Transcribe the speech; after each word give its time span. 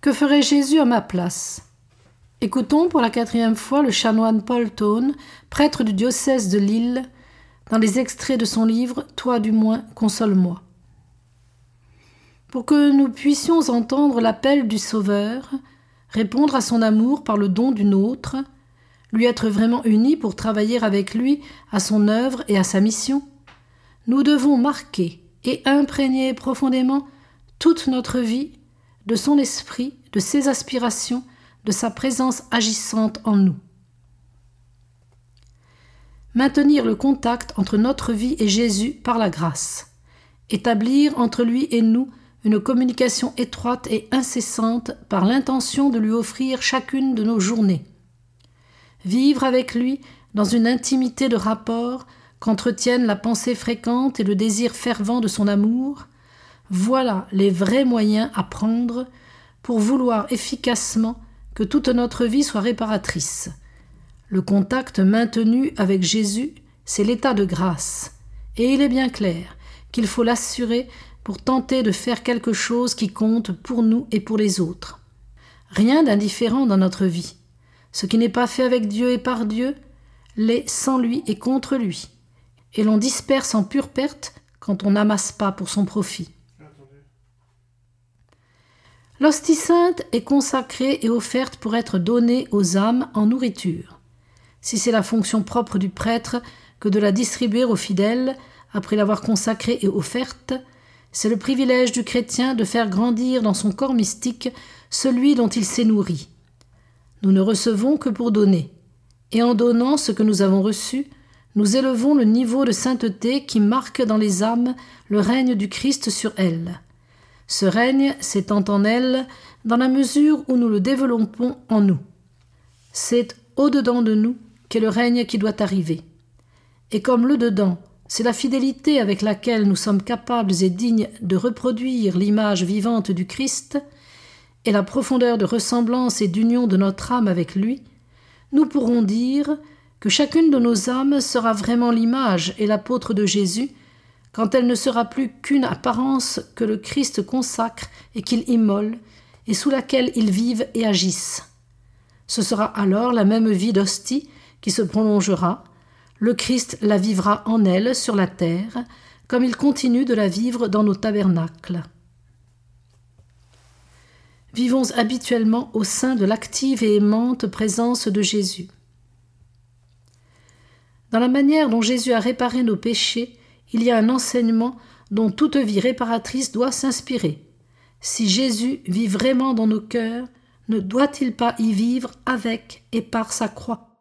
Que 0.00 0.12
ferait 0.12 0.42
Jésus 0.42 0.78
à 0.78 0.84
ma 0.84 1.00
place? 1.00 1.62
Écoutons 2.40 2.88
pour 2.88 3.00
la 3.00 3.10
quatrième 3.10 3.56
fois 3.56 3.82
le 3.82 3.90
chanoine 3.90 4.44
Paul 4.44 4.70
Tone, 4.70 5.16
prêtre 5.50 5.82
du 5.82 5.92
diocèse 5.92 6.50
de 6.50 6.58
Lille, 6.58 7.02
dans 7.72 7.78
les 7.78 7.98
extraits 7.98 8.38
de 8.38 8.44
son 8.44 8.64
livre 8.64 9.04
Toi 9.16 9.40
du 9.40 9.50
moins, 9.50 9.84
console-moi. 9.96 10.62
Pour 12.46 12.64
que 12.64 12.92
nous 12.92 13.08
puissions 13.08 13.58
entendre 13.70 14.20
l'appel 14.20 14.68
du 14.68 14.78
Sauveur, 14.78 15.50
répondre 16.10 16.54
à 16.54 16.60
son 16.60 16.80
amour 16.80 17.24
par 17.24 17.36
le 17.36 17.48
don 17.48 17.72
d'une 17.72 17.92
autre, 17.92 18.36
lui 19.12 19.24
être 19.24 19.48
vraiment 19.48 19.82
unis 19.82 20.14
pour 20.14 20.36
travailler 20.36 20.80
avec 20.80 21.12
lui 21.12 21.40
à 21.72 21.80
son 21.80 22.06
œuvre 22.06 22.44
et 22.46 22.56
à 22.56 22.62
sa 22.62 22.80
mission, 22.80 23.20
nous 24.06 24.22
devons 24.22 24.58
marquer 24.58 25.20
et 25.42 25.60
imprégner 25.64 26.34
profondément 26.34 27.08
toute 27.58 27.88
notre 27.88 28.20
vie 28.20 28.52
de 29.08 29.16
son 29.16 29.38
esprit, 29.38 29.94
de 30.12 30.20
ses 30.20 30.48
aspirations, 30.48 31.24
de 31.64 31.72
sa 31.72 31.90
présence 31.90 32.42
agissante 32.50 33.20
en 33.24 33.36
nous. 33.36 33.56
Maintenir 36.34 36.84
le 36.84 36.94
contact 36.94 37.54
entre 37.56 37.78
notre 37.78 38.12
vie 38.12 38.36
et 38.38 38.48
Jésus 38.48 38.90
par 38.92 39.16
la 39.16 39.30
grâce. 39.30 39.92
Établir 40.50 41.18
entre 41.18 41.42
lui 41.42 41.68
et 41.70 41.80
nous 41.80 42.10
une 42.44 42.60
communication 42.60 43.32
étroite 43.38 43.86
et 43.90 44.08
incessante 44.12 44.92
par 45.08 45.24
l'intention 45.24 45.88
de 45.88 45.98
lui 45.98 46.12
offrir 46.12 46.60
chacune 46.60 47.14
de 47.14 47.24
nos 47.24 47.40
journées. 47.40 47.86
Vivre 49.06 49.42
avec 49.42 49.74
lui 49.74 50.02
dans 50.34 50.44
une 50.44 50.66
intimité 50.66 51.30
de 51.30 51.36
rapport 51.36 52.06
qu'entretiennent 52.40 53.06
la 53.06 53.16
pensée 53.16 53.54
fréquente 53.54 54.20
et 54.20 54.24
le 54.24 54.34
désir 54.34 54.72
fervent 54.72 55.20
de 55.22 55.28
son 55.28 55.48
amour, 55.48 56.08
voilà 56.70 57.26
les 57.32 57.50
vrais 57.50 57.84
moyens 57.84 58.30
à 58.34 58.42
prendre 58.42 59.06
pour 59.62 59.78
vouloir 59.78 60.26
efficacement 60.30 61.20
que 61.54 61.62
toute 61.62 61.88
notre 61.88 62.24
vie 62.24 62.44
soit 62.44 62.60
réparatrice. 62.60 63.50
Le 64.28 64.42
contact 64.42 65.00
maintenu 65.00 65.72
avec 65.76 66.02
Jésus, 66.02 66.54
c'est 66.84 67.04
l'état 67.04 67.34
de 67.34 67.44
grâce, 67.44 68.12
et 68.56 68.72
il 68.72 68.82
est 68.82 68.88
bien 68.88 69.08
clair 69.08 69.56
qu'il 69.92 70.06
faut 70.06 70.22
l'assurer 70.22 70.88
pour 71.24 71.38
tenter 71.38 71.82
de 71.82 71.92
faire 71.92 72.22
quelque 72.22 72.52
chose 72.52 72.94
qui 72.94 73.08
compte 73.08 73.52
pour 73.52 73.82
nous 73.82 74.06
et 74.12 74.20
pour 74.20 74.38
les 74.38 74.60
autres. 74.60 75.00
Rien 75.70 76.02
d'indifférent 76.02 76.66
dans 76.66 76.76
notre 76.76 77.06
vie. 77.06 77.36
Ce 77.92 78.06
qui 78.06 78.18
n'est 78.18 78.28
pas 78.28 78.46
fait 78.46 78.62
avec 78.62 78.88
Dieu 78.88 79.12
et 79.12 79.18
par 79.18 79.44
Dieu 79.46 79.74
l'est 80.36 80.68
sans 80.68 80.98
lui 80.98 81.22
et 81.26 81.38
contre 81.38 81.76
lui. 81.76 82.08
Et 82.74 82.84
l'on 82.84 82.96
disperse 82.98 83.54
en 83.54 83.64
pure 83.64 83.88
perte 83.88 84.34
quand 84.60 84.84
on 84.84 84.92
n'amasse 84.92 85.32
pas 85.32 85.52
pour 85.52 85.68
son 85.68 85.84
profit. 85.84 86.30
L'hostie 89.20 89.56
sainte 89.56 90.02
est 90.12 90.22
consacrée 90.22 91.00
et 91.02 91.10
offerte 91.10 91.56
pour 91.56 91.74
être 91.74 91.98
donnée 91.98 92.46
aux 92.52 92.76
âmes 92.76 93.08
en 93.14 93.26
nourriture. 93.26 93.98
Si 94.60 94.78
c'est 94.78 94.92
la 94.92 95.02
fonction 95.02 95.42
propre 95.42 95.78
du 95.78 95.88
prêtre 95.88 96.40
que 96.78 96.88
de 96.88 97.00
la 97.00 97.10
distribuer 97.10 97.64
aux 97.64 97.74
fidèles 97.74 98.36
après 98.72 98.94
l'avoir 98.94 99.20
consacrée 99.20 99.80
et 99.82 99.88
offerte, 99.88 100.54
c'est 101.10 101.28
le 101.28 101.36
privilège 101.36 101.90
du 101.90 102.04
chrétien 102.04 102.54
de 102.54 102.62
faire 102.62 102.88
grandir 102.88 103.42
dans 103.42 103.54
son 103.54 103.72
corps 103.72 103.94
mystique 103.94 104.50
celui 104.88 105.34
dont 105.34 105.48
il 105.48 105.64
s'est 105.64 105.84
nourri. 105.84 106.28
Nous 107.22 107.32
ne 107.32 107.40
recevons 107.40 107.96
que 107.96 108.10
pour 108.10 108.30
donner, 108.30 108.72
et 109.32 109.42
en 109.42 109.54
donnant 109.54 109.96
ce 109.96 110.12
que 110.12 110.22
nous 110.22 110.42
avons 110.42 110.62
reçu, 110.62 111.08
nous 111.56 111.76
élevons 111.76 112.14
le 112.14 112.22
niveau 112.22 112.64
de 112.64 112.70
sainteté 112.70 113.44
qui 113.46 113.58
marque 113.58 114.00
dans 114.00 114.16
les 114.16 114.44
âmes 114.44 114.76
le 115.08 115.18
règne 115.18 115.56
du 115.56 115.68
Christ 115.68 116.08
sur 116.08 116.32
elles. 116.36 116.80
Ce 117.48 117.66
règne 117.66 118.14
s'étend 118.20 118.62
en 118.68 118.84
elle 118.84 119.26
dans 119.64 119.78
la 119.78 119.88
mesure 119.88 120.44
où 120.48 120.56
nous 120.56 120.68
le 120.68 120.80
développons 120.80 121.56
en 121.68 121.80
nous. 121.80 121.98
C'est 122.92 123.34
au-dedans 123.56 124.02
de 124.02 124.14
nous 124.14 124.36
qu'est 124.68 124.80
le 124.80 124.88
règne 124.88 125.24
qui 125.24 125.38
doit 125.38 125.60
arriver. 125.62 126.02
Et 126.92 127.02
comme 127.02 127.26
le 127.26 127.38
dedans, 127.38 127.78
c'est 128.06 128.22
la 128.22 128.32
fidélité 128.32 129.00
avec 129.00 129.22
laquelle 129.22 129.66
nous 129.66 129.76
sommes 129.76 130.02
capables 130.02 130.62
et 130.62 130.70
dignes 130.70 131.08
de 131.20 131.36
reproduire 131.36 132.16
l'image 132.16 132.64
vivante 132.64 133.10
du 133.10 133.26
Christ, 133.26 133.78
et 134.64 134.72
la 134.72 134.82
profondeur 134.82 135.38
de 135.38 135.46
ressemblance 135.46 136.20
et 136.20 136.28
d'union 136.28 136.66
de 136.66 136.76
notre 136.76 137.12
âme 137.12 137.28
avec 137.28 137.54
lui, 137.54 137.82
nous 138.52 138.66
pourrons 138.66 139.02
dire 139.02 139.56
que 140.00 140.08
chacune 140.08 140.50
de 140.50 140.58
nos 140.58 140.90
âmes 140.90 141.20
sera 141.20 141.52
vraiment 141.52 141.90
l'image 141.90 142.54
et 142.58 142.66
l'apôtre 142.66 143.14
de 143.14 143.24
Jésus 143.24 143.70
quand 144.32 144.54
elle 144.54 144.66
ne 144.66 144.74
sera 144.74 145.04
plus 145.04 145.32
qu'une 145.42 145.64
apparence 145.64 146.40
que 146.54 146.64
le 146.64 146.76
Christ 146.76 147.24
consacre 147.24 147.88
et 148.14 148.22
qu'il 148.22 148.48
immole, 148.48 148.98
et 149.46 149.54
sous 149.54 149.70
laquelle 149.70 150.12
ils 150.14 150.30
vivent 150.30 150.66
et 150.74 150.86
agissent. 150.86 151.48
Ce 152.26 152.42
sera 152.42 152.66
alors 152.66 153.12
la 153.12 153.24
même 153.24 153.50
vie 153.50 153.72
d'hostie 153.72 154.28
qui 154.60 154.70
se 154.70 154.82
prolongera, 154.82 155.64
le 156.18 156.34
Christ 156.34 156.78
la 156.82 156.98
vivra 156.98 157.42
en 157.46 157.64
elle 157.64 157.94
sur 157.94 158.14
la 158.14 158.26
terre, 158.26 158.84
comme 159.26 159.44
il 159.44 159.56
continue 159.56 160.04
de 160.04 160.14
la 160.14 160.28
vivre 160.28 160.68
dans 160.68 160.82
nos 160.82 160.94
tabernacles. 160.94 161.82
Vivons 164.52 164.90
habituellement 164.96 165.70
au 165.74 165.84
sein 165.84 166.16
de 166.16 166.24
l'active 166.24 166.82
et 166.82 166.96
aimante 166.96 167.46
présence 167.46 168.08
de 168.08 168.22
Jésus. 168.22 168.68
Dans 171.10 171.20
la 171.20 171.28
manière 171.28 171.70
dont 171.70 171.80
Jésus 171.80 172.12
a 172.12 172.20
réparé 172.20 172.62
nos 172.62 172.76
péchés, 172.76 173.37
il 173.72 173.82
y 173.82 173.90
a 173.90 173.96
un 173.96 174.08
enseignement 174.08 174.76
dont 175.10 175.30
toute 175.30 175.56
vie 175.56 175.80
réparatrice 175.80 176.52
doit 176.52 176.72
s'inspirer. 176.72 177.46
Si 178.00 178.28
Jésus 178.28 178.80
vit 178.86 179.08
vraiment 179.08 179.54
dans 179.54 179.66
nos 179.66 179.80
cœurs, 179.80 180.28
ne 180.68 180.78
doit-il 180.78 181.34
pas 181.34 181.54
y 181.58 181.72
vivre 181.72 182.12
avec 182.26 182.84
et 182.92 183.02
par 183.02 183.32
sa 183.32 183.48
croix? 183.48 183.97